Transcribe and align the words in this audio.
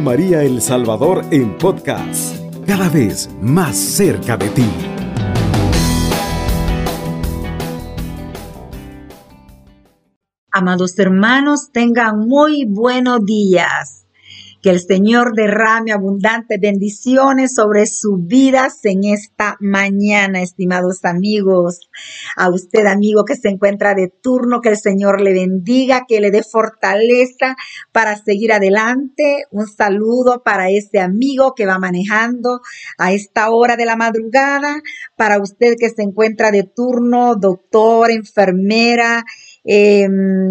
María 0.00 0.42
El 0.42 0.60
Salvador 0.60 1.24
en 1.30 1.56
podcast, 1.58 2.36
cada 2.66 2.88
vez 2.88 3.30
más 3.40 3.76
cerca 3.76 4.36
de 4.36 4.48
ti. 4.48 4.68
Amados 10.50 10.98
hermanos, 10.98 11.70
tengan 11.72 12.20
muy 12.28 12.64
buenos 12.64 13.24
días. 13.24 14.03
Que 14.64 14.70
el 14.70 14.80
Señor 14.80 15.34
derrame 15.34 15.92
abundantes 15.92 16.58
bendiciones 16.58 17.52
sobre 17.54 17.84
sus 17.84 18.26
vidas 18.26 18.82
en 18.84 19.04
esta 19.04 19.58
mañana, 19.60 20.40
estimados 20.40 21.04
amigos. 21.04 21.90
A 22.34 22.48
usted, 22.48 22.86
amigo 22.86 23.26
que 23.26 23.36
se 23.36 23.50
encuentra 23.50 23.94
de 23.94 24.08
turno, 24.08 24.62
que 24.62 24.70
el 24.70 24.78
Señor 24.78 25.20
le 25.20 25.34
bendiga, 25.34 26.06
que 26.08 26.18
le 26.22 26.30
dé 26.30 26.42
fortaleza 26.42 27.56
para 27.92 28.16
seguir 28.16 28.54
adelante. 28.54 29.44
Un 29.50 29.66
saludo 29.66 30.42
para 30.42 30.70
ese 30.70 30.98
amigo 30.98 31.54
que 31.54 31.66
va 31.66 31.78
manejando 31.78 32.62
a 32.96 33.12
esta 33.12 33.50
hora 33.50 33.76
de 33.76 33.84
la 33.84 33.96
madrugada. 33.96 34.80
Para 35.14 35.42
usted 35.42 35.74
que 35.78 35.90
se 35.90 36.04
encuentra 36.04 36.50
de 36.50 36.62
turno, 36.62 37.36
doctor, 37.36 38.10
enfermera, 38.10 39.24
eh, 39.64 40.06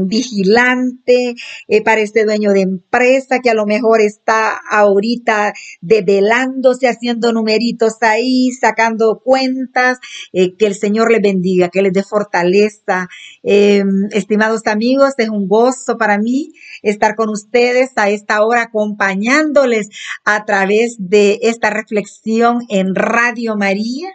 vigilante, 0.05 1.35
eh, 1.67 1.83
para 1.83 2.01
este 2.01 2.25
dueño 2.25 2.51
de 2.51 2.61
empresa 2.61 3.39
que 3.39 3.49
a 3.49 3.53
lo 3.53 3.65
mejor 3.65 4.01
está 4.01 4.59
ahorita 4.69 5.53
develándose, 5.81 6.87
haciendo 6.87 7.31
numeritos 7.31 8.01
ahí, 8.01 8.51
sacando 8.51 9.21
cuentas, 9.23 9.99
eh, 10.31 10.55
que 10.55 10.65
el 10.65 10.75
Señor 10.75 11.11
le 11.11 11.19
bendiga, 11.19 11.69
que 11.69 11.81
les 11.81 11.93
dé 11.93 12.03
fortaleza. 12.03 13.07
Em, 13.43 14.07
estimados 14.11 14.65
amigos, 14.65 15.13
es 15.17 15.29
un 15.29 15.47
gozo 15.47 15.97
para 15.97 16.17
mí 16.17 16.53
estar 16.81 17.15
con 17.15 17.29
ustedes 17.29 17.91
a 17.95 18.09
esta 18.09 18.43
hora 18.43 18.63
acompañándoles 18.63 19.89
a 20.25 20.45
través 20.45 20.95
de 20.97 21.39
esta 21.43 21.69
reflexión 21.69 22.61
en 22.69 22.95
Radio 22.95 23.55
María. 23.55 24.09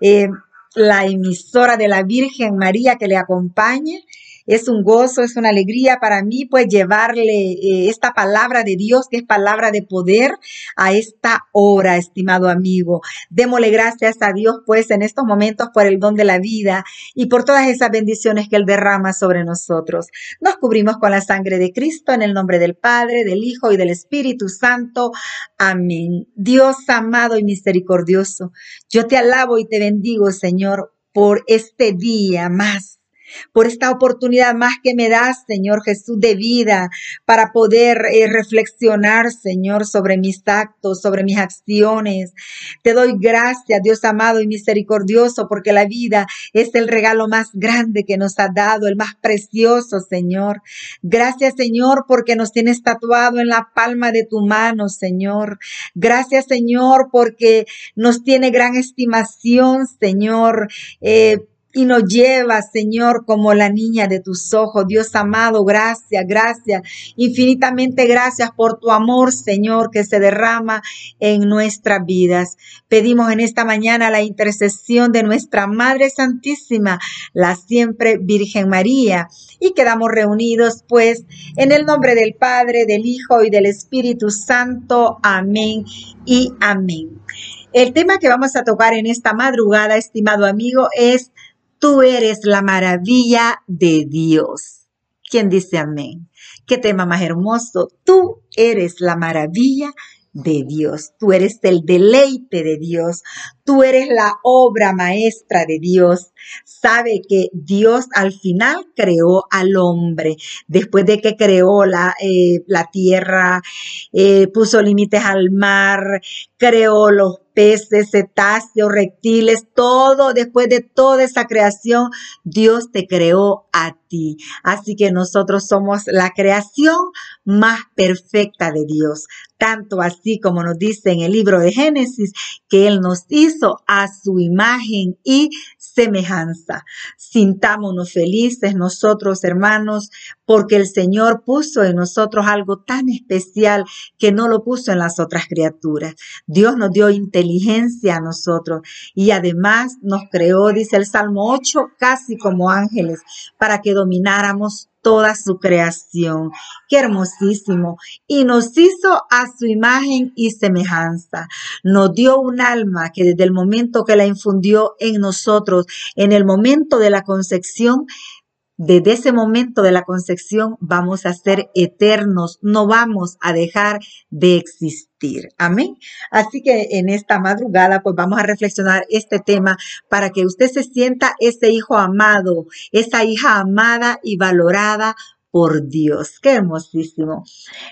Em, 0.00 0.30
la 0.74 1.06
emisora 1.06 1.78
de 1.78 1.88
la 1.88 2.02
Virgen 2.02 2.56
María 2.56 2.96
que 2.96 3.08
le 3.08 3.16
acompañe 3.16 4.04
es 4.46 4.68
un 4.68 4.82
gozo, 4.82 5.22
es 5.22 5.36
una 5.36 5.50
alegría 5.50 5.98
para 6.00 6.22
mí, 6.22 6.46
pues 6.46 6.66
llevarle 6.68 7.52
eh, 7.52 7.88
esta 7.88 8.12
palabra 8.12 8.62
de 8.62 8.76
Dios, 8.76 9.06
que 9.10 9.18
es 9.18 9.22
palabra 9.24 9.70
de 9.70 9.82
poder, 9.82 10.32
a 10.76 10.92
esta 10.92 11.46
hora, 11.52 11.96
estimado 11.96 12.48
amigo. 12.48 13.02
Démosle 13.30 13.70
gracias 13.70 14.16
a 14.20 14.32
Dios, 14.32 14.60
pues, 14.64 14.90
en 14.90 15.02
estos 15.02 15.24
momentos 15.24 15.68
por 15.74 15.86
el 15.86 15.98
don 15.98 16.14
de 16.14 16.24
la 16.24 16.38
vida 16.38 16.84
y 17.14 17.26
por 17.26 17.44
todas 17.44 17.68
esas 17.68 17.90
bendiciones 17.90 18.48
que 18.48 18.56
Él 18.56 18.64
derrama 18.64 19.12
sobre 19.12 19.44
nosotros. 19.44 20.06
Nos 20.40 20.56
cubrimos 20.56 20.96
con 20.98 21.10
la 21.10 21.20
sangre 21.20 21.58
de 21.58 21.72
Cristo 21.72 22.12
en 22.12 22.22
el 22.22 22.32
nombre 22.32 22.58
del 22.58 22.76
Padre, 22.76 23.24
del 23.24 23.42
Hijo 23.42 23.72
y 23.72 23.76
del 23.76 23.90
Espíritu 23.90 24.48
Santo. 24.48 25.12
Amén. 25.58 26.28
Dios 26.34 26.76
amado 26.88 27.38
y 27.38 27.44
misericordioso, 27.44 28.52
yo 28.88 29.06
te 29.06 29.16
alabo 29.16 29.58
y 29.58 29.66
te 29.66 29.78
bendigo, 29.78 30.30
Señor, 30.30 30.94
por 31.12 31.44
este 31.46 31.92
día 31.92 32.48
más 32.48 32.96
por 33.52 33.66
esta 33.66 33.90
oportunidad 33.90 34.54
más 34.54 34.74
que 34.82 34.94
me 34.94 35.08
das, 35.08 35.44
Señor 35.46 35.82
Jesús, 35.82 36.18
de 36.20 36.34
vida 36.34 36.90
para 37.24 37.52
poder 37.52 38.02
eh, 38.12 38.26
reflexionar, 38.28 39.30
Señor, 39.32 39.86
sobre 39.86 40.16
mis 40.18 40.42
actos, 40.46 41.00
sobre 41.00 41.24
mis 41.24 41.38
acciones. 41.38 42.32
Te 42.82 42.92
doy 42.92 43.14
gracias, 43.18 43.80
Dios 43.82 44.04
amado 44.04 44.40
y 44.40 44.46
misericordioso, 44.46 45.48
porque 45.48 45.72
la 45.72 45.86
vida 45.86 46.26
es 46.52 46.74
el 46.74 46.88
regalo 46.88 47.28
más 47.28 47.50
grande 47.52 48.04
que 48.04 48.16
nos 48.16 48.38
ha 48.38 48.48
dado, 48.54 48.86
el 48.86 48.96
más 48.96 49.14
precioso, 49.20 50.00
Señor. 50.00 50.62
Gracias, 51.02 51.54
Señor, 51.56 52.04
porque 52.06 52.36
nos 52.36 52.52
tienes 52.52 52.82
tatuado 52.82 53.40
en 53.40 53.48
la 53.48 53.68
palma 53.74 54.12
de 54.12 54.24
tu 54.24 54.46
mano, 54.46 54.88
Señor. 54.88 55.58
Gracias, 55.94 56.46
Señor, 56.46 57.08
porque 57.10 57.66
nos 57.94 58.22
tiene 58.22 58.50
gran 58.50 58.76
estimación, 58.76 59.86
Señor. 59.86 60.68
Eh, 61.00 61.38
y 61.76 61.84
nos 61.84 62.04
lleva, 62.04 62.62
Señor, 62.62 63.26
como 63.26 63.52
la 63.52 63.68
niña 63.68 64.06
de 64.06 64.18
tus 64.18 64.54
ojos. 64.54 64.86
Dios 64.88 65.14
amado, 65.14 65.62
gracias, 65.62 66.24
gracias, 66.26 66.82
infinitamente 67.16 68.06
gracias 68.06 68.50
por 68.50 68.80
tu 68.80 68.90
amor, 68.90 69.30
Señor, 69.30 69.90
que 69.90 70.02
se 70.02 70.18
derrama 70.18 70.82
en 71.20 71.42
nuestras 71.42 72.06
vidas. 72.06 72.56
Pedimos 72.88 73.30
en 73.30 73.40
esta 73.40 73.66
mañana 73.66 74.08
la 74.08 74.22
intercesión 74.22 75.12
de 75.12 75.22
nuestra 75.22 75.66
Madre 75.66 76.08
Santísima, 76.08 76.98
la 77.34 77.56
siempre 77.56 78.16
Virgen 78.16 78.70
María, 78.70 79.28
y 79.60 79.74
quedamos 79.74 80.10
reunidos 80.10 80.82
pues 80.88 81.24
en 81.56 81.72
el 81.72 81.84
nombre 81.84 82.14
del 82.14 82.32
Padre, 82.34 82.86
del 82.86 83.04
Hijo 83.04 83.44
y 83.44 83.50
del 83.50 83.66
Espíritu 83.66 84.30
Santo. 84.30 85.18
Amén 85.22 85.84
y 86.24 86.54
amén. 86.58 87.20
El 87.74 87.92
tema 87.92 88.16
que 88.16 88.28
vamos 88.28 88.56
a 88.56 88.64
tocar 88.64 88.94
en 88.94 89.06
esta 89.06 89.34
madrugada, 89.34 89.98
estimado 89.98 90.46
amigo, 90.46 90.88
es 90.96 91.32
Tú 91.78 92.02
eres 92.02 92.40
la 92.44 92.62
maravilla 92.62 93.62
de 93.66 94.06
Dios. 94.08 94.86
¿Quién 95.28 95.48
dice 95.48 95.78
amén? 95.78 96.30
Qué 96.66 96.78
tema 96.78 97.04
más 97.04 97.22
hermoso. 97.22 97.88
Tú 98.04 98.42
eres 98.56 99.00
la 99.00 99.16
maravilla 99.16 99.92
de 100.32 100.64
Dios. 100.66 101.12
Tú 101.18 101.32
eres 101.32 101.58
el 101.62 101.82
deleite 101.84 102.62
de 102.62 102.78
Dios. 102.78 103.22
Tú 103.66 103.82
eres 103.82 104.08
la 104.08 104.32
obra 104.44 104.92
maestra 104.92 105.66
de 105.66 105.80
Dios. 105.80 106.32
Sabe 106.64 107.20
que 107.28 107.48
Dios 107.52 108.06
al 108.14 108.32
final 108.32 108.86
creó 108.94 109.44
al 109.50 109.76
hombre. 109.76 110.36
Después 110.68 111.04
de 111.04 111.20
que 111.20 111.36
creó 111.36 111.84
la, 111.84 112.14
eh, 112.22 112.62
la 112.68 112.88
tierra, 112.92 113.60
eh, 114.12 114.46
puso 114.54 114.80
límites 114.80 115.24
al 115.24 115.50
mar, 115.50 116.20
creó 116.56 117.10
los 117.10 117.40
peces, 117.56 118.10
cetáceos, 118.10 118.92
reptiles, 118.92 119.66
todo, 119.74 120.34
después 120.34 120.68
de 120.68 120.80
toda 120.80 121.24
esa 121.24 121.46
creación, 121.46 122.10
Dios 122.44 122.92
te 122.92 123.06
creó 123.06 123.66
a 123.72 123.96
ti. 124.08 124.36
Así 124.62 124.94
que 124.94 125.10
nosotros 125.10 125.66
somos 125.66 126.02
la 126.06 126.32
creación 126.36 126.96
más 127.46 127.80
perfecta 127.94 128.72
de 128.72 128.84
Dios. 128.84 129.24
Tanto 129.56 130.02
así 130.02 130.38
como 130.38 130.62
nos 130.62 130.76
dice 130.76 131.12
en 131.12 131.20
el 131.20 131.32
libro 131.32 131.58
de 131.58 131.72
Génesis, 131.72 132.32
que 132.68 132.86
Él 132.86 133.00
nos 133.00 133.24
hizo 133.30 133.55
a 133.86 134.08
su 134.08 134.38
imagen 134.38 135.18
y 135.24 135.50
semejanza. 135.78 136.84
Sintámonos 137.16 138.12
felices 138.12 138.74
nosotros, 138.74 139.44
hermanos, 139.44 140.10
porque 140.44 140.76
el 140.76 140.86
Señor 140.86 141.42
puso 141.44 141.82
en 141.84 141.96
nosotros 141.96 142.46
algo 142.46 142.78
tan 142.78 143.08
especial 143.08 143.84
que 144.18 144.32
no 144.32 144.48
lo 144.48 144.62
puso 144.62 144.92
en 144.92 144.98
las 144.98 145.18
otras 145.18 145.46
criaturas. 145.48 146.14
Dios 146.46 146.76
nos 146.76 146.90
dio 146.90 147.10
inteligencia 147.10 148.16
a 148.16 148.20
nosotros 148.20 148.82
y 149.14 149.30
además 149.30 149.96
nos 150.02 150.22
creó, 150.30 150.72
dice 150.72 150.96
el 150.96 151.06
Salmo 151.06 151.52
8, 151.52 151.88
casi 151.98 152.36
como 152.36 152.70
ángeles, 152.70 153.20
para 153.58 153.80
que 153.80 153.92
domináramos 153.92 154.88
toda 155.06 155.36
su 155.36 155.60
creación. 155.60 156.50
Qué 156.88 156.98
hermosísimo. 156.98 157.96
Y 158.26 158.42
nos 158.42 158.76
hizo 158.76 159.22
a 159.30 159.46
su 159.56 159.66
imagen 159.66 160.32
y 160.34 160.50
semejanza. 160.50 161.46
Nos 161.84 162.12
dio 162.12 162.40
un 162.40 162.60
alma 162.60 163.12
que 163.14 163.22
desde 163.22 163.44
el 163.44 163.52
momento 163.52 164.04
que 164.04 164.16
la 164.16 164.26
infundió 164.26 164.96
en 164.98 165.20
nosotros, 165.20 165.86
en 166.16 166.32
el 166.32 166.44
momento 166.44 166.98
de 166.98 167.10
la 167.10 167.22
concepción, 167.22 168.06
desde 168.76 169.12
ese 169.12 169.32
momento 169.32 169.82
de 169.82 169.92
la 169.92 170.02
concepción 170.02 170.76
vamos 170.80 171.26
a 171.26 171.32
ser 171.32 171.70
eternos, 171.74 172.58
no 172.62 172.86
vamos 172.86 173.36
a 173.40 173.52
dejar 173.52 174.00
de 174.30 174.56
existir. 174.56 175.48
Amén. 175.56 175.96
Así 176.30 176.62
que 176.62 176.88
en 176.98 177.08
esta 177.08 177.38
madrugada 177.40 178.02
pues 178.02 178.14
vamos 178.14 178.38
a 178.38 178.42
reflexionar 178.42 179.04
este 179.08 179.38
tema 179.38 179.78
para 180.08 180.30
que 180.30 180.44
usted 180.44 180.70
se 180.70 180.82
sienta 180.82 181.34
ese 181.40 181.70
hijo 181.70 181.96
amado, 181.96 182.66
esa 182.92 183.24
hija 183.24 183.58
amada 183.58 184.18
y 184.22 184.36
valorada 184.36 185.16
por 185.50 185.88
Dios. 185.88 186.38
Qué 186.40 186.52
hermosísimo. 186.52 187.44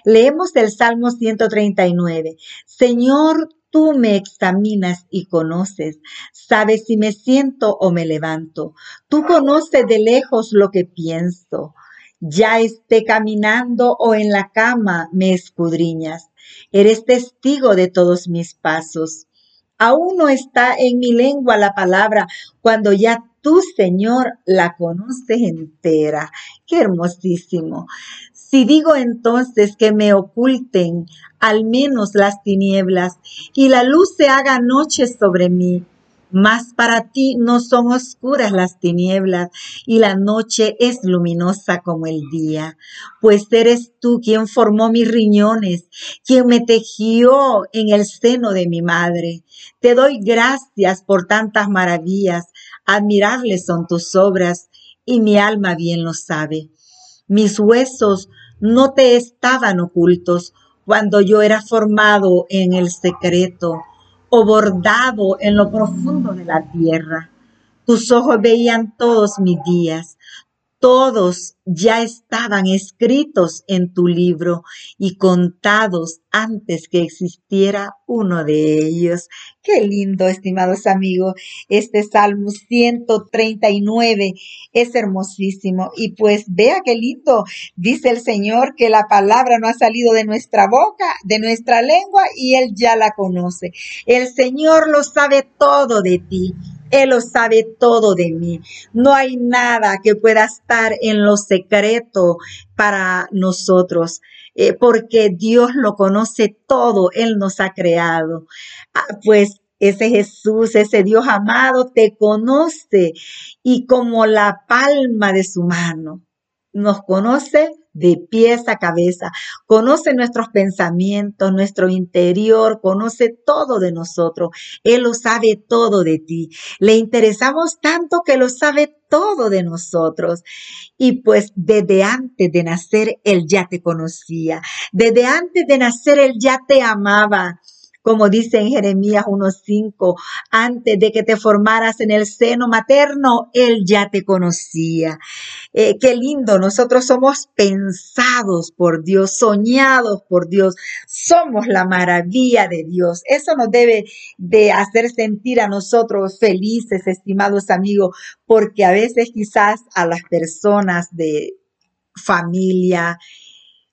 Leemos 0.05 0.55
el 0.57 0.71
Salmo 0.71 1.11
139. 1.11 2.37
Señor, 2.67 3.49
Tú 3.75 3.93
me 3.93 4.15
examinas 4.15 5.05
y 5.11 5.27
conoces, 5.27 5.99
sabes 6.33 6.85
si 6.87 6.97
me 6.97 7.11
siento 7.11 7.77
o 7.77 7.91
me 7.91 8.07
levanto. 8.07 8.77
Tú 9.09 9.25
conoces 9.25 9.85
de 9.89 9.99
lejos 9.99 10.51
lo 10.53 10.71
que 10.71 10.85
pienso. 10.85 11.75
Ya 12.21 12.61
esté 12.61 13.03
caminando 13.03 13.97
o 13.99 14.15
en 14.15 14.31
la 14.31 14.53
cama, 14.55 15.09
me 15.13 15.33
escudriñas. 15.33 16.29
Eres 16.71 17.05
testigo 17.05 17.75
de 17.75 17.89
todos 17.89 18.29
mis 18.29 18.55
pasos. 18.55 19.27
Aún 19.87 20.17
no 20.17 20.31
está 20.31 20.75
en 20.79 20.99
mi 20.99 21.13
lengua 21.13 21.59
la 21.59 21.75
palabra 21.75 22.27
cuando 22.63 22.95
ya 22.95 23.23
tú, 23.43 23.61
Señor, 23.77 24.39
la 24.47 24.77
conoces 24.79 25.43
entera. 25.43 26.33
Qué 26.67 26.81
hermosísimo. 26.81 27.87
Si 28.33 28.65
digo 28.65 28.97
entonces 28.97 29.77
que 29.77 29.93
me 29.93 30.15
oculten 30.15 31.05
al 31.39 31.65
menos 31.65 32.15
las 32.15 32.43
tinieblas 32.43 33.19
y 33.53 33.69
la 33.69 33.83
luz 33.85 34.15
se 34.17 34.29
haga 34.29 34.59
noche 34.59 35.07
sobre 35.07 35.51
mí, 35.51 35.85
mas 36.35 36.75
para 36.75 37.13
ti 37.13 37.37
no 37.37 37.61
son 37.61 37.93
oscuras 37.93 38.51
las 38.51 38.81
tinieblas 38.81 39.51
y 39.87 40.01
la 40.01 40.17
noche 40.17 40.77
es 40.81 40.99
luminosa 41.05 41.81
como 41.81 42.07
el 42.07 42.23
día, 42.29 42.77
pues 43.21 43.47
eres 43.53 43.93
tú 44.01 44.21
quien 44.21 44.49
formó 44.49 44.91
mis 44.91 45.09
riñones, 45.09 45.85
quien 46.27 46.49
me 46.49 46.59
tejió 46.59 47.63
en 47.73 47.95
el 47.95 48.05
seno 48.05 48.51
de 48.51 48.67
mi 48.67 48.83
madre. 48.83 49.45
Te 49.79 49.95
doy 49.95 50.19
gracias 50.21 51.05
por 51.05 51.27
tantas 51.29 51.69
maravillas, 51.69 52.47
admirables 52.85 53.65
son 53.65 53.87
tus 53.87 54.17
obras 54.17 54.71
y 55.05 55.21
mi 55.21 55.39
alma 55.39 55.77
bien 55.77 56.03
lo 56.03 56.15
sabe. 56.15 56.69
Mis 57.29 57.61
huesos 57.61 58.29
no 58.59 58.93
te 58.93 59.15
estaban 59.15 59.79
ocultos 59.79 60.53
cuando 60.85 61.21
yo 61.21 61.43
era 61.43 61.63
formado 61.63 62.47
en 62.49 62.73
el 62.73 62.91
secreto 62.91 63.79
o 64.37 64.45
bordado 64.45 65.37
en 65.39 65.55
lo 65.55 65.71
profundo 65.71 66.33
de 66.33 66.45
la 66.45 66.61
tierra. 66.73 67.31
Tus 67.87 68.11
ojos 68.11 68.39
veían 68.41 68.93
todos 68.99 69.39
mis 69.39 69.63
días, 69.63 70.19
todos 70.85 71.57
ya 71.65 72.03
estaban 72.03 72.67
escritos 72.67 73.65
en 73.69 73.95
tu 73.95 74.07
libro 74.07 74.65
y 74.99 75.17
contados 75.17 76.21
antes 76.31 76.89
que 76.89 77.01
existiera 77.01 77.97
uno 78.07 78.45
de 78.45 78.85
ellos. 78.85 79.31
Qué 79.63 79.81
lindo, 79.81 80.29
estimados 80.29 80.87
amigos. 80.87 81.33
Este 81.71 82.03
Salmo 82.03 82.51
139 82.51 84.35
es 84.75 84.95
hermosísimo. 84.95 85.91
Y 85.97 86.11
pues 86.17 86.45
vea 86.49 86.83
qué 86.85 86.97
lindo. 86.97 87.45
Dice 87.77 88.11
el 88.11 88.21
Señor 88.21 88.75
que 88.77 88.91
la 88.91 89.07
palabra 89.09 89.59
no 89.59 89.69
ha 89.69 89.73
salido 89.73 90.13
de 90.13 90.25
nuestra 90.25 90.67
boca, 90.69 91.15
de 91.25 91.39
nuestra 91.39 91.81
lengua, 91.81 92.25
y 92.37 92.57
Él 92.57 92.73
ya 92.75 92.95
la 92.95 93.13
conoce. 93.13 93.73
El 94.05 94.29
Señor 94.29 94.91
lo 94.91 95.03
sabe 95.03 95.49
todo 95.59 96.03
de 96.03 96.19
ti. 96.19 96.55
Él 96.91 97.11
lo 97.11 97.21
sabe 97.21 97.67
todo 97.79 98.15
de 98.15 98.33
mí. 98.33 98.61
No 98.93 99.15
hay 99.15 99.37
nada 99.37 99.99
que 100.03 100.15
pueda 100.15 100.45
estar 100.45 100.93
en 101.01 101.25
lo 101.25 101.37
secreto 101.37 102.39
para 102.77 103.29
nosotros. 103.33 104.21
Eh, 104.55 104.73
porque 104.73 105.31
Dios 105.31 105.73
lo 105.75 105.97
conoce 105.97 106.57
todo, 106.67 107.11
Él 107.13 107.39
nos 107.39 107.59
ha 107.59 107.73
creado. 107.73 108.47
Ah, 108.95 109.19
pues 109.25 109.61
ese 109.81 110.09
Jesús, 110.11 110.77
ese 110.77 111.03
Dios 111.03 111.27
amado, 111.29 111.91
te 111.93 112.17
conoce 112.17 113.13
y 113.63 113.87
como 113.87 114.27
la 114.27 114.65
palma 114.69 115.33
de 115.33 115.45
su 115.45 115.65
mano, 115.65 116.23
nos 116.73 117.03
conoce 117.03 117.71
de 117.95 118.19
pies 118.31 118.69
a 118.69 118.77
cabeza, 118.77 119.31
conoce 119.67 120.13
nuestros 120.15 120.49
pensamientos, 120.49 121.53
nuestro 121.53 121.89
interior, 121.89 122.81
conoce 122.83 123.35
todo 123.47 123.79
de 123.79 123.93
nosotros. 123.93 124.51
Él 124.85 125.03
lo 125.03 125.15
sabe 125.15 125.57
todo 125.57 126.03
de 126.03 126.19
ti. 126.19 126.51
Le 126.79 126.97
interesamos 126.97 127.79
tanto 127.81 128.23
que 128.27 128.37
lo 128.37 128.49
sabe 128.49 128.97
todo 129.09 129.49
de 129.49 129.63
nosotros. 129.63 130.43
Y 130.99 131.23
pues 131.23 131.53
desde 131.55 132.03
antes 132.03 132.51
de 132.51 132.65
nacer, 132.65 133.21
Él 133.25 133.45
ya 133.47 133.67
te 133.69 133.81
conocía. 133.81 134.61
Desde 134.93 135.25
antes 135.27 135.65
de 135.67 135.79
nacer, 135.79 136.19
Él 136.19 136.35
ya 136.39 136.59
te 136.67 136.83
amaba 136.83 137.61
como 138.05 138.29
dice 138.29 138.59
en 138.59 138.69
Jeremías 138.69 139.25
1.5, 139.25 140.15
antes 140.51 140.99
de 140.99 141.11
que 141.11 141.23
te 141.23 141.39
formaras 141.39 142.01
en 142.01 142.11
el 142.11 142.27
seno 142.27 142.69
materno, 142.69 143.49
Él 143.55 143.85
ya 143.87 144.11
te 144.11 144.27
conocía. 144.27 145.19
Eh, 145.73 145.97
qué 145.99 146.15
lindo, 146.15 146.59
nosotros 146.59 147.07
somos 147.07 147.49
pensados 147.57 148.73
por 148.77 149.05
Dios, 149.05 149.39
soñados 149.39 150.21
por 150.29 150.51
Dios, 150.51 150.75
somos 151.07 151.67
la 151.67 151.87
maravilla 151.87 152.69
de 152.69 152.85
Dios. 152.85 153.23
Eso 153.25 153.57
nos 153.57 153.71
debe 153.71 154.05
de 154.37 154.71
hacer 154.71 155.11
sentir 155.11 155.63
a 155.63 155.69
nosotros 155.69 156.39
felices, 156.39 157.07
estimados 157.07 157.71
amigos, 157.71 158.15
porque 158.45 158.85
a 158.85 158.91
veces 158.91 159.31
quizás 159.33 159.81
a 159.95 160.07
las 160.07 160.21
personas 160.29 161.09
de 161.11 161.55
familia, 162.15 163.19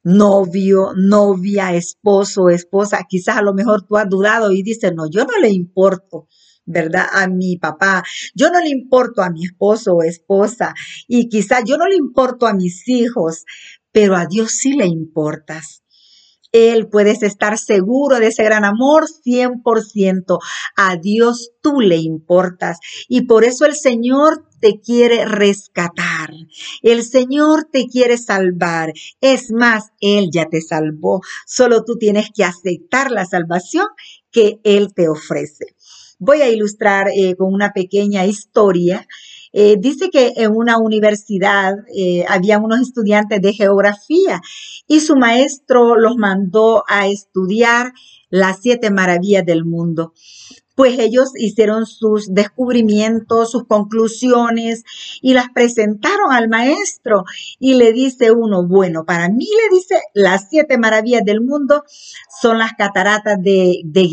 novio, 0.03 0.93
novia, 0.95 1.73
esposo, 1.75 2.49
esposa, 2.49 3.05
quizás 3.07 3.37
a 3.37 3.41
lo 3.41 3.53
mejor 3.53 3.85
tú 3.85 3.97
has 3.97 4.09
dudado 4.09 4.51
y 4.51 4.63
dices, 4.63 4.93
no, 4.95 5.09
yo 5.09 5.25
no 5.25 5.39
le 5.39 5.49
importo. 5.49 6.27
¿verdad? 6.63 7.07
A 7.11 7.27
mi 7.27 7.57
papá. 7.57 8.03
Yo 8.35 8.49
no 8.51 8.59
le 8.59 8.69
importo 8.69 9.23
a 9.23 9.29
mi 9.29 9.45
esposo 9.45 9.93
o 9.95 10.03
esposa 10.03 10.73
y 11.07 11.27
quizás 11.27 11.63
yo 11.65 11.75
no 11.77 11.87
le 11.87 11.95
importo 11.95 12.47
a 12.47 12.53
mis 12.53 12.87
hijos, 12.87 13.45
pero 13.91 14.15
a 14.15 14.25
Dios 14.25 14.51
sí 14.51 14.73
le 14.73 14.85
importas. 14.85 15.83
Él 16.51 16.89
puedes 16.89 17.23
estar 17.23 17.57
seguro 17.57 18.19
de 18.19 18.27
ese 18.27 18.43
gran 18.43 18.65
amor 18.65 19.05
100%. 19.25 20.39
A 20.75 20.97
Dios 20.97 21.51
tú 21.61 21.79
le 21.79 21.97
importas 21.97 22.79
y 23.07 23.21
por 23.21 23.45
eso 23.45 23.65
el 23.65 23.75
Señor 23.75 24.45
te 24.59 24.81
quiere 24.81 25.25
rescatar. 25.25 26.10
El 26.81 27.03
Señor 27.03 27.67
te 27.71 27.87
quiere 27.87 28.17
salvar. 28.17 28.93
Es 29.21 29.51
más, 29.51 29.91
Él 29.99 30.29
ya 30.31 30.45
te 30.45 30.61
salvó. 30.61 31.21
Solo 31.45 31.83
tú 31.83 31.97
tienes 31.97 32.29
que 32.33 32.43
aceptar 32.43 33.11
la 33.11 33.25
salvación 33.25 33.87
que 34.31 34.59
Él 34.63 34.93
te 34.93 35.09
ofrece. 35.09 35.75
Voy 36.19 36.41
a 36.41 36.49
ilustrar 36.49 37.09
eh, 37.09 37.35
con 37.35 37.53
una 37.53 37.71
pequeña 37.71 38.25
historia 38.25 39.07
eh, 39.53 39.75
dice 39.77 40.09
que 40.09 40.31
en 40.37 40.55
una 40.55 40.77
universidad 40.77 41.73
eh, 41.93 42.23
había 42.29 42.57
unos 42.57 42.79
estudiantes 42.79 43.41
de 43.41 43.53
geografía 43.53 44.39
y 44.87 45.01
su 45.01 45.17
maestro 45.17 45.95
los 45.97 46.15
mandó 46.15 46.83
a 46.87 47.07
estudiar 47.07 47.91
las 48.31 48.61
siete 48.61 48.89
maravillas 48.89 49.45
del 49.45 49.65
mundo. 49.65 50.13
Pues 50.73 50.97
ellos 50.97 51.33
hicieron 51.35 51.85
sus 51.85 52.33
descubrimientos, 52.33 53.51
sus 53.51 53.65
conclusiones 53.67 54.83
y 55.21 55.33
las 55.33 55.49
presentaron 55.53 56.31
al 56.31 56.47
maestro 56.47 57.25
y 57.59 57.75
le 57.75 57.91
dice 57.91 58.31
uno, 58.31 58.65
bueno, 58.65 59.03
para 59.05 59.29
mí 59.29 59.45
le 59.45 59.75
dice, 59.75 60.01
las 60.13 60.47
siete 60.49 60.77
maravillas 60.77 61.23
del 61.25 61.41
mundo 61.41 61.83
son 62.41 62.57
las 62.57 62.71
cataratas 62.73 63.37
de, 63.43 63.81
de 63.83 64.09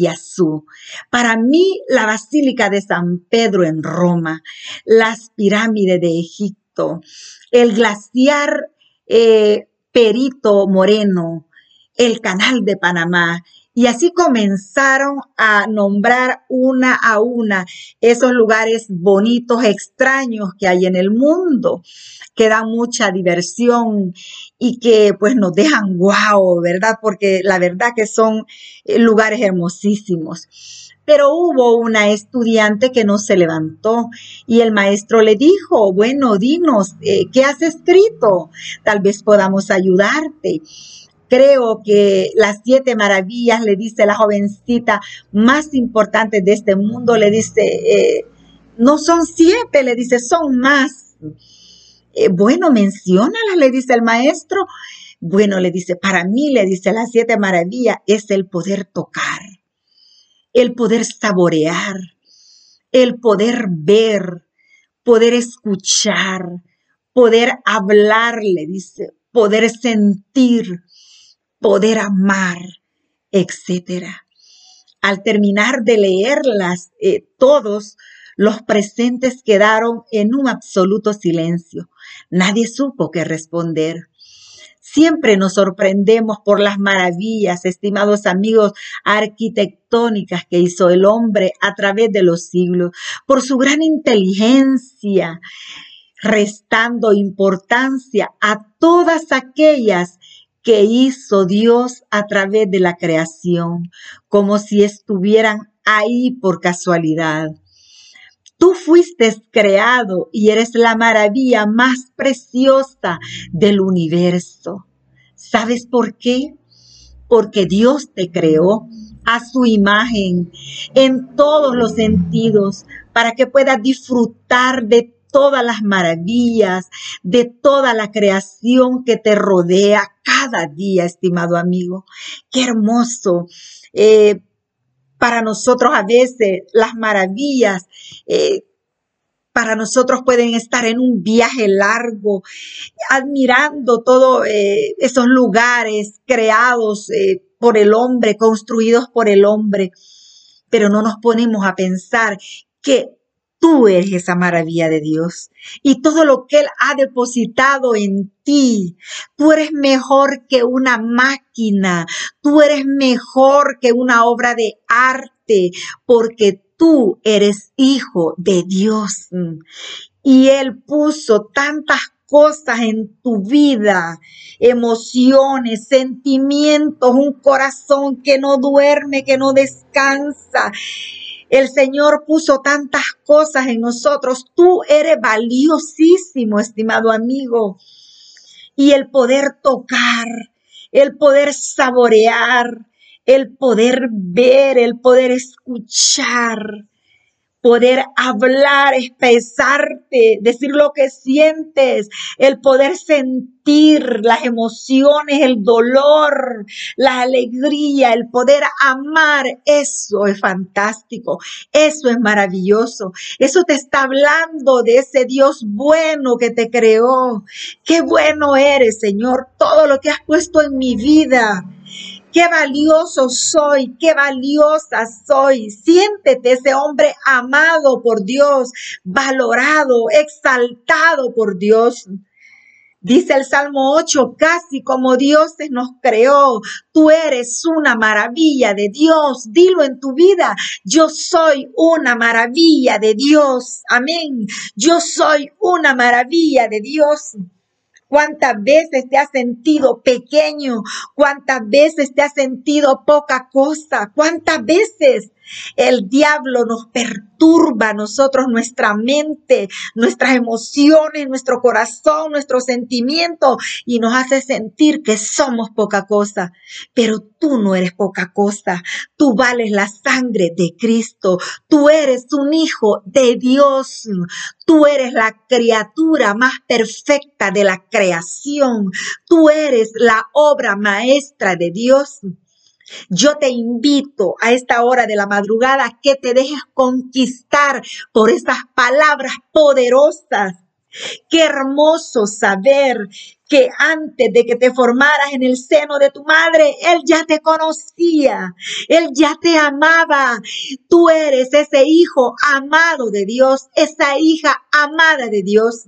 Para 1.11 1.37
mí, 1.37 1.81
la 1.89 2.05
Basílica 2.05 2.69
de 2.69 2.83
San 2.83 3.21
Pedro 3.31 3.65
en 3.65 3.83
Roma, 3.83 4.43
las 4.85 5.31
pirámides 5.37 6.01
de 6.01 6.19
Egipto, 6.19 7.01
el 7.53 7.73
glaciar 7.73 8.73
eh, 9.07 9.69
Perito 9.93 10.67
Moreno, 10.67 11.47
el 11.95 12.21
canal 12.21 12.65
de 12.65 12.77
Panamá, 12.77 13.43
y 13.79 13.87
así 13.87 14.11
comenzaron 14.11 15.19
a 15.37 15.69
nombrar 15.69 16.41
una 16.49 16.97
a 16.97 17.21
una 17.21 17.65
esos 18.01 18.33
lugares 18.33 18.87
bonitos, 18.89 19.63
extraños 19.63 20.49
que 20.59 20.67
hay 20.67 20.87
en 20.87 20.97
el 20.97 21.13
mundo, 21.13 21.85
que 22.35 22.49
dan 22.49 22.65
mucha 22.67 23.13
diversión 23.13 24.15
y 24.59 24.81
que 24.81 25.15
pues 25.17 25.37
nos 25.37 25.53
dejan 25.53 25.97
guau, 25.97 26.61
¿verdad? 26.61 26.97
Porque 27.01 27.41
la 27.45 27.61
verdad 27.61 27.93
que 27.95 28.09
son 28.09 28.47
eh, 28.85 28.99
lugares 28.99 29.41
hermosísimos. 29.43 30.49
Pero 31.05 31.33
hubo 31.33 31.77
una 31.77 32.09
estudiante 32.09 32.91
que 32.91 33.05
no 33.05 33.19
se 33.19 33.37
levantó 33.37 34.09
y 34.45 34.61
el 34.61 34.73
maestro 34.73 35.23
le 35.23 35.37
dijo, 35.37 35.93
bueno, 35.93 36.37
dinos, 36.37 36.97
eh, 37.01 37.27
¿qué 37.33 37.45
has 37.45 37.63
escrito? 37.63 38.51
Tal 38.83 38.99
vez 38.99 39.23
podamos 39.23 39.71
ayudarte. 39.71 40.63
Creo 41.29 41.83
que 41.85 42.31
las 42.35 42.61
siete 42.65 42.97
maravillas, 42.97 43.63
le 43.63 43.77
dice 43.77 44.07
la 44.07 44.15
jovencita 44.15 45.01
más 45.33 45.75
importante 45.75 46.41
de 46.41 46.53
este 46.53 46.75
mundo, 46.77 47.17
le 47.17 47.31
dice, 47.31 47.63
eh, 47.63 48.25
no 48.79 48.97
son 48.99 49.27
siete, 49.27 49.83
le 49.83 49.95
dice, 49.95 50.19
son 50.21 50.57
más. 50.59 51.17
Eh, 52.15 52.29
bueno, 52.31 52.71
menciónalas, 52.71 53.57
le 53.59 53.71
dice 53.71 53.93
el 53.95 54.03
maestro. 54.03 54.67
Bueno, 55.21 55.61
le 55.61 55.71
dice, 55.71 55.97
para 55.97 56.25
mí, 56.25 56.53
le 56.53 56.65
dice, 56.65 56.93
las 56.93 57.11
siete 57.11 57.39
maravillas 57.39 57.97
es 58.07 58.31
el 58.31 58.47
poder 58.47 58.85
tocar, 58.85 59.41
el 60.53 60.75
poder 60.75 61.05
saborear, 61.05 61.97
el 62.93 63.19
poder 63.19 63.67
ver, 63.69 64.47
poder 65.03 65.35
escuchar, 65.35 66.43
poder 67.13 67.55
hablar, 67.65 68.39
le 68.43 68.67
dice, 68.67 69.11
poder 69.33 69.71
sentir, 69.71 70.83
poder 71.61 71.99
amar, 71.99 72.59
etcétera. 73.31 74.27
Al 75.01 75.23
terminar 75.23 75.83
de 75.83 75.99
leerlas, 75.99 76.91
eh, 77.01 77.27
todos 77.39 77.97
los 78.37 78.63
presentes 78.63 79.43
quedaron 79.43 80.03
en 80.13 80.35
un 80.35 80.49
absoluto 80.49 81.13
silencio. 81.13 81.91
Nadie 82.31 82.67
supo 82.67 83.11
qué 83.11 83.25
responder. 83.25 84.09
Siempre 84.81 85.37
nos 85.37 85.55
sorprendemos 85.55 86.39
por 86.45 86.61
las 86.61 86.79
maravillas, 86.79 87.65
estimados 87.65 88.27
amigos, 88.27 88.73
arquitectónicas 89.05 90.45
que 90.49 90.61
hizo 90.61 90.89
el 90.89 91.05
hombre 91.05 91.53
a 91.61 91.75
través 91.75 92.11
de 92.11 92.23
los 92.23 92.47
siglos, 92.47 92.93
por 93.27 93.43
su 93.43 93.59
gran 93.59 93.83
inteligencia, 93.83 95.41
restando 96.23 97.13
importancia 97.13 98.31
a 98.41 98.67
todas 98.79 99.31
aquellas 99.31 100.19
que 100.63 100.85
hizo 100.85 101.47
Dios 101.47 102.03
a 102.11 102.27
través 102.27 102.71
de 102.71 102.81
la 102.81 102.97
creación, 102.97 103.91
como 104.29 104.59
si 104.59 104.85
estuvieran 104.85 105.73
ahí 105.85 106.33
por 106.33 106.61
casualidad. 106.61 107.49
Tú 108.59 108.75
fuiste 108.75 109.35
creado 109.51 110.29
y 110.33 110.51
eres 110.51 110.71
la 110.75 110.97
maravilla 110.97 111.67
más 111.67 112.13
preciosa 112.17 113.19
del 113.53 113.81
universo. 113.81 114.87
¿Sabes 115.37 115.87
por 115.87 116.17
qué? 116.17 116.55
Porque 117.29 117.67
Dios 117.67 118.13
te 118.13 118.31
creó 118.33 118.89
a 119.25 119.45
su 119.45 119.65
imagen 119.65 120.51
en 120.95 121.37
todos 121.37 121.77
los 121.77 121.93
sentidos 121.93 122.85
para 123.13 123.33
que 123.33 123.47
puedas 123.47 123.81
disfrutar 123.81 124.87
de 124.87 125.15
todas 125.31 125.65
las 125.65 125.83
maravillas, 125.83 126.89
de 127.23 127.45
toda 127.45 127.95
la 127.95 128.11
creación 128.11 129.05
que 129.05 129.17
te 129.17 129.35
rodea 129.35 130.09
cada 130.25 130.67
día, 130.67 131.05
estimado 131.05 131.57
amigo. 131.57 132.05
Qué 132.51 132.65
hermoso. 132.65 133.47
Eh, 133.93 134.43
para 135.19 135.43
nosotros 135.43 135.93
a 135.95 136.05
veces 136.05 136.63
las 136.73 136.95
maravillas 136.95 137.87
eh, 138.27 138.65
para 139.53 139.75
nosotros 139.75 140.21
pueden 140.25 140.55
estar 140.55 140.85
en 140.85 141.01
un 141.01 141.25
viaje 141.25 141.67
largo, 141.67 142.45
admirando 143.11 144.03
todos 144.05 144.47
eh, 144.47 144.95
esos 144.99 145.27
lugares 145.27 146.21
creados 146.27 147.11
por 147.59 147.77
el 147.77 147.93
hombre, 147.93 148.37
construidos 148.37 149.09
por 149.13 149.29
el 149.29 149.45
hombre, 149.45 149.91
pero 150.71 150.89
no 150.91 151.03
nos 151.03 151.17
ponemos 151.21 151.67
a 151.67 151.75
pensar 151.75 152.39
que 152.81 153.18
Tú 153.61 153.89
eres 153.89 154.13
esa 154.13 154.37
maravilla 154.37 154.89
de 154.89 155.01
Dios 155.01 155.51
y 155.83 156.01
todo 156.01 156.25
lo 156.25 156.47
que 156.47 156.61
Él 156.61 156.67
ha 156.79 156.95
depositado 156.95 157.97
en 157.97 158.33
ti. 158.45 158.97
Tú 159.37 159.53
eres 159.53 159.73
mejor 159.73 160.47
que 160.49 160.63
una 160.63 160.99
máquina, 160.99 162.07
tú 162.41 162.61
eres 162.61 162.85
mejor 162.87 163.79
que 163.81 163.93
una 163.93 164.25
obra 164.27 164.55
de 164.55 164.75
arte, 164.87 165.73
porque 166.07 166.63
tú 166.77 167.21
eres 167.25 167.73
hijo 167.77 168.35
de 168.39 168.63
Dios. 168.65 169.29
Y 170.23 170.49
Él 170.49 170.79
puso 170.83 171.51
tantas 171.53 172.01
cosas 172.29 172.81
en 172.81 173.19
tu 173.23 173.43
vida, 173.43 174.21
emociones, 174.59 175.89
sentimientos, 175.89 177.11
un 177.15 177.33
corazón 177.33 178.23
que 178.23 178.39
no 178.39 178.59
duerme, 178.59 179.25
que 179.25 179.39
no 179.39 179.53
descansa. 179.53 180.71
El 181.49 181.69
Señor 181.69 182.25
puso 182.27 182.61
tantas 182.61 183.05
cosas 183.25 183.67
en 183.69 183.81
nosotros. 183.81 184.45
Tú 184.55 184.83
eres 184.89 185.17
valiosísimo, 185.21 186.61
estimado 186.61 187.11
amigo. 187.11 187.79
Y 188.77 188.93
el 188.93 189.11
poder 189.11 189.59
tocar, 189.63 190.29
el 190.93 191.17
poder 191.17 191.55
saborear, 191.55 192.87
el 193.25 193.57
poder 193.57 194.09
ver, 194.11 194.79
el 194.79 194.99
poder 195.01 195.33
escuchar, 195.33 196.87
poder 197.61 198.05
hablar, 198.17 198.95
expresarte, 198.95 200.39
decir 200.41 200.71
lo 200.71 200.93
que 200.93 201.11
sientes, 201.11 202.09
el 202.39 202.61
poder 202.61 202.97
sentir 202.97 204.21
las 204.23 204.45
emociones, 204.45 205.41
el 205.43 205.63
dolor, 205.63 206.65
la 206.97 207.23
alegría, 207.23 208.13
el 208.13 208.29
poder 208.31 208.63
amar, 208.85 209.47
eso 209.65 210.27
es 210.27 210.41
fantástico, 210.41 211.39
eso 211.73 212.09
es 212.09 212.19
maravilloso, 212.21 213.13
eso 213.39 213.65
te 213.65 213.75
está 213.75 214.03
hablando 214.03 214.83
de 214.83 214.99
ese 214.99 215.25
Dios 215.25 215.65
bueno 215.67 216.37
que 216.39 216.51
te 216.51 216.71
creó. 216.71 217.45
Qué 217.85 218.01
bueno 218.03 218.57
eres, 218.57 219.01
Señor, 219.01 219.49
todo 219.59 219.87
lo 219.87 220.01
que 220.01 220.11
has 220.11 220.21
puesto 220.27 220.63
en 220.63 220.79
mi 220.79 220.97
vida 220.97 221.65
qué 222.33 222.49
valioso 222.49 223.29
soy, 223.29 223.97
qué 223.99 224.15
valiosa 224.15 225.05
soy. 225.27 225.71
Siéntete 225.71 226.53
ese 226.53 226.75
hombre 226.75 227.15
amado 227.27 228.03
por 228.03 228.25
Dios, 228.25 228.71
valorado, 229.05 230.07
exaltado 230.11 231.35
por 231.35 231.59
Dios. 231.59 232.09
Dice 233.01 233.35
el 233.35 233.45
Salmo 233.45 233.95
8, 233.95 234.35
casi 234.37 234.83
como 234.83 235.17
Dios 235.17 235.55
nos 235.71 235.91
creó. 236.03 236.61
Tú 236.93 237.11
eres 237.11 237.63
una 237.65 237.95
maravilla 237.95 238.75
de 238.75 238.89
Dios. 238.93 239.47
Dilo 239.51 239.85
en 239.85 240.01
tu 240.01 240.15
vida. 240.15 240.57
Yo 240.85 241.09
soy 241.09 241.71
una 241.77 242.17
maravilla 242.17 242.99
de 242.99 243.15
Dios. 243.15 243.83
Amén. 243.89 244.47
Yo 244.75 245.01
soy 245.01 245.53
una 245.61 245.95
maravilla 245.95 246.67
de 246.69 246.81
Dios. 246.81 247.37
¿Cuántas 248.09 248.55
veces 248.63 249.09
te 249.11 249.19
has 249.19 249.31
sentido 249.31 250.01
pequeño? 250.03 250.83
¿Cuántas 251.15 251.61
veces 251.69 252.15
te 252.15 252.23
has 252.23 252.33
sentido 252.33 253.05
poca 253.07 253.49
cosa? 253.53 254.13
¿Cuántas 254.15 254.65
veces 254.65 255.31
el 255.77 256.09
diablo 256.09 256.65
nos 256.65 256.87
perturba 256.87 257.91
a 257.91 257.95
nosotros, 257.95 258.47
nuestra 258.49 258.95
mente, 258.95 259.69
nuestras 259.95 260.35
emociones, 260.35 261.29
nuestro 261.29 261.61
corazón, 261.61 262.33
nuestros 262.33 262.65
sentimientos 262.65 263.57
y 263.87 263.99
nos 263.99 264.15
hace 264.15 264.41
sentir 264.43 265.03
que 265.03 265.17
somos 265.17 265.71
poca 265.75 266.07
cosa. 266.07 266.53
Pero 266.95 267.21
tú 267.21 267.59
no 267.63 267.75
eres 267.75 267.93
poca 267.93 268.33
cosa. 268.33 268.83
Tú 269.17 269.35
vales 269.35 269.71
la 269.71 269.89
sangre 269.89 270.53
de 270.57 270.75
Cristo. 270.79 271.39
Tú 271.69 271.89
eres 271.89 272.27
un 272.33 272.53
hijo 272.55 273.03
de 273.05 273.37
Dios. 273.37 274.09
Tú 274.67 274.87
eres 274.87 275.13
la 275.13 275.35
criatura 275.49 276.35
más 276.35 276.55
perfecta 276.67 277.51
de 277.51 277.65
la 277.65 277.85
creación. 277.91 278.91
Tú 279.27 279.49
eres 279.49 279.93
la 279.95 280.27
obra 280.33 280.77
maestra 280.77 281.57
de 281.57 281.71
Dios. 281.71 282.21
Yo 283.09 283.37
te 283.37 283.49
invito 283.49 284.35
a 284.41 284.53
esta 284.53 284.85
hora 284.85 285.07
de 285.07 285.17
la 285.17 285.27
madrugada 285.27 285.99
que 286.03 286.15
te 286.17 286.35
dejes 286.35 286.63
conquistar 286.75 287.83
por 288.13 288.31
esas 288.31 288.59
palabras 288.75 289.33
poderosas. 289.53 290.55
Qué 291.29 291.43
hermoso 291.43 292.27
saber 292.27 292.97
que 293.47 293.69
antes 293.79 294.33
de 294.33 294.45
que 294.45 294.57
te 294.57 294.73
formaras 294.73 295.33
en 295.33 295.43
el 295.43 295.57
seno 295.57 295.99
de 295.99 296.11
tu 296.11 296.25
madre, 296.25 296.77
Él 296.81 297.03
ya 297.05 297.25
te 297.25 297.41
conocía, 297.41 298.55
Él 298.89 299.09
ya 299.15 299.37
te 299.41 299.59
amaba. 299.59 300.41
Tú 300.89 301.11
eres 301.11 301.53
ese 301.53 301.85
hijo 301.85 302.35
amado 302.55 303.11
de 303.11 303.27
Dios, 303.27 303.69
esa 303.75 304.19
hija 304.19 304.63
amada 304.73 305.29
de 305.29 305.43
Dios 305.43 305.87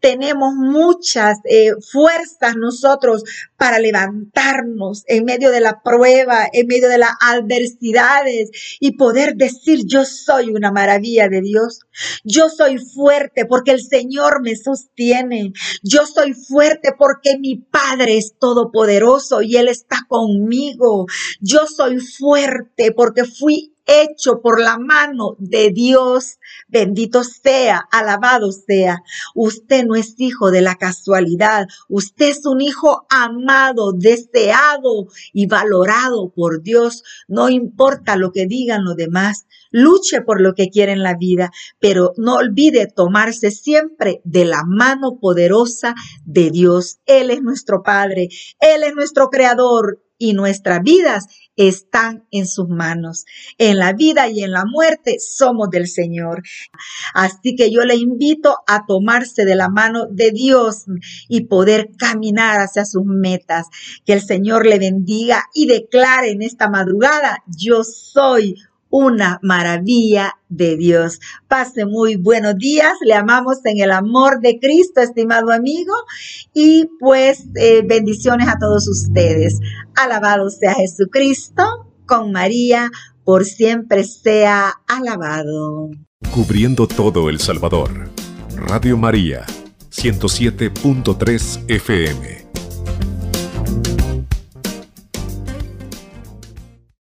tenemos 0.00 0.54
muchas 0.54 1.38
eh, 1.44 1.70
fuerzas 1.90 2.56
nosotros 2.56 3.24
para 3.56 3.78
levantarnos 3.78 5.04
en 5.06 5.24
medio 5.24 5.50
de 5.50 5.60
la 5.60 5.82
prueba, 5.82 6.46
en 6.52 6.66
medio 6.66 6.88
de 6.88 6.98
las 6.98 7.12
adversidades 7.20 8.50
y 8.80 8.96
poder 8.96 9.36
decir 9.36 9.80
yo 9.86 10.04
soy 10.04 10.50
una 10.50 10.72
maravilla 10.72 11.28
de 11.28 11.40
Dios. 11.40 11.80
Yo 12.24 12.48
soy 12.48 12.78
fuerte 12.78 13.46
porque 13.46 13.72
el 13.72 13.82
Señor 13.82 14.42
me 14.42 14.56
sostiene. 14.56 15.52
Yo 15.82 16.06
soy 16.06 16.34
fuerte 16.34 16.90
porque 16.98 17.38
mi 17.38 17.56
Padre 17.56 18.18
es 18.18 18.34
todopoderoso 18.38 19.42
y 19.42 19.56
Él 19.56 19.68
está 19.68 19.98
conmigo. 20.08 21.06
Yo 21.40 21.66
soy 21.66 21.98
fuerte 21.98 22.92
porque 22.92 23.24
fui 23.24 23.71
hecho 23.86 24.40
por 24.40 24.60
la 24.60 24.78
mano 24.78 25.36
de 25.38 25.70
Dios. 25.70 26.38
Bendito 26.68 27.24
sea, 27.24 27.86
alabado 27.90 28.52
sea. 28.52 29.02
Usted 29.34 29.84
no 29.84 29.94
es 29.94 30.14
hijo 30.18 30.50
de 30.50 30.62
la 30.62 30.76
casualidad. 30.76 31.66
Usted 31.88 32.30
es 32.30 32.46
un 32.46 32.60
hijo 32.60 33.06
amado, 33.08 33.92
deseado 33.92 35.08
y 35.32 35.46
valorado 35.46 36.32
por 36.34 36.62
Dios. 36.62 37.02
No 37.28 37.48
importa 37.48 38.16
lo 38.16 38.32
que 38.32 38.46
digan 38.46 38.84
los 38.84 38.96
demás. 38.96 39.46
Luche 39.70 40.20
por 40.20 40.40
lo 40.40 40.54
que 40.54 40.68
quiere 40.68 40.92
en 40.92 41.02
la 41.02 41.14
vida, 41.14 41.50
pero 41.80 42.12
no 42.18 42.34
olvide 42.34 42.86
tomarse 42.86 43.50
siempre 43.50 44.20
de 44.24 44.44
la 44.44 44.64
mano 44.66 45.18
poderosa 45.18 45.94
de 46.24 46.50
Dios. 46.50 46.98
Él 47.06 47.30
es 47.30 47.42
nuestro 47.42 47.82
Padre, 47.82 48.28
Él 48.60 48.82
es 48.82 48.94
nuestro 48.94 49.30
Creador 49.30 50.02
y 50.18 50.34
nuestras 50.34 50.82
vidas 50.82 51.26
están 51.56 52.26
en 52.30 52.46
sus 52.46 52.68
manos. 52.68 53.24
En 53.58 53.78
la 53.78 53.92
vida 53.92 54.28
y 54.28 54.42
en 54.42 54.52
la 54.52 54.64
muerte 54.64 55.16
somos 55.18 55.70
del 55.70 55.86
Señor. 55.86 56.42
Así 57.14 57.54
que 57.56 57.70
yo 57.70 57.82
le 57.82 57.96
invito 57.96 58.56
a 58.66 58.86
tomarse 58.86 59.44
de 59.44 59.56
la 59.56 59.68
mano 59.68 60.06
de 60.10 60.30
Dios 60.30 60.84
y 61.28 61.46
poder 61.46 61.90
caminar 61.98 62.60
hacia 62.60 62.84
sus 62.84 63.04
metas. 63.04 63.66
Que 64.04 64.14
el 64.14 64.22
Señor 64.22 64.66
le 64.66 64.78
bendiga 64.78 65.44
y 65.54 65.66
declare 65.66 66.30
en 66.30 66.42
esta 66.42 66.68
madrugada, 66.68 67.42
yo 67.46 67.84
soy 67.84 68.56
una 68.92 69.40
maravilla 69.42 70.38
de 70.50 70.76
Dios. 70.76 71.18
Pase 71.48 71.86
muy 71.86 72.16
buenos 72.16 72.56
días, 72.56 72.92
le 73.04 73.14
amamos 73.14 73.64
en 73.64 73.80
el 73.80 73.90
amor 73.90 74.40
de 74.40 74.58
Cristo, 74.60 75.00
estimado 75.00 75.50
amigo, 75.50 75.94
y 76.52 76.88
pues 77.00 77.46
eh, 77.56 77.82
bendiciones 77.84 78.48
a 78.48 78.58
todos 78.60 78.86
ustedes. 78.86 79.58
Alabado 79.96 80.50
sea 80.50 80.74
Jesucristo, 80.74 81.64
con 82.06 82.32
María, 82.32 82.90
por 83.24 83.46
siempre 83.46 84.04
sea 84.04 84.74
alabado. 84.86 85.88
Cubriendo 86.30 86.86
todo 86.86 87.30
El 87.30 87.40
Salvador. 87.40 88.10
Radio 88.54 88.98
María, 88.98 89.46
107.3 89.90 91.64
FM. 91.66 92.41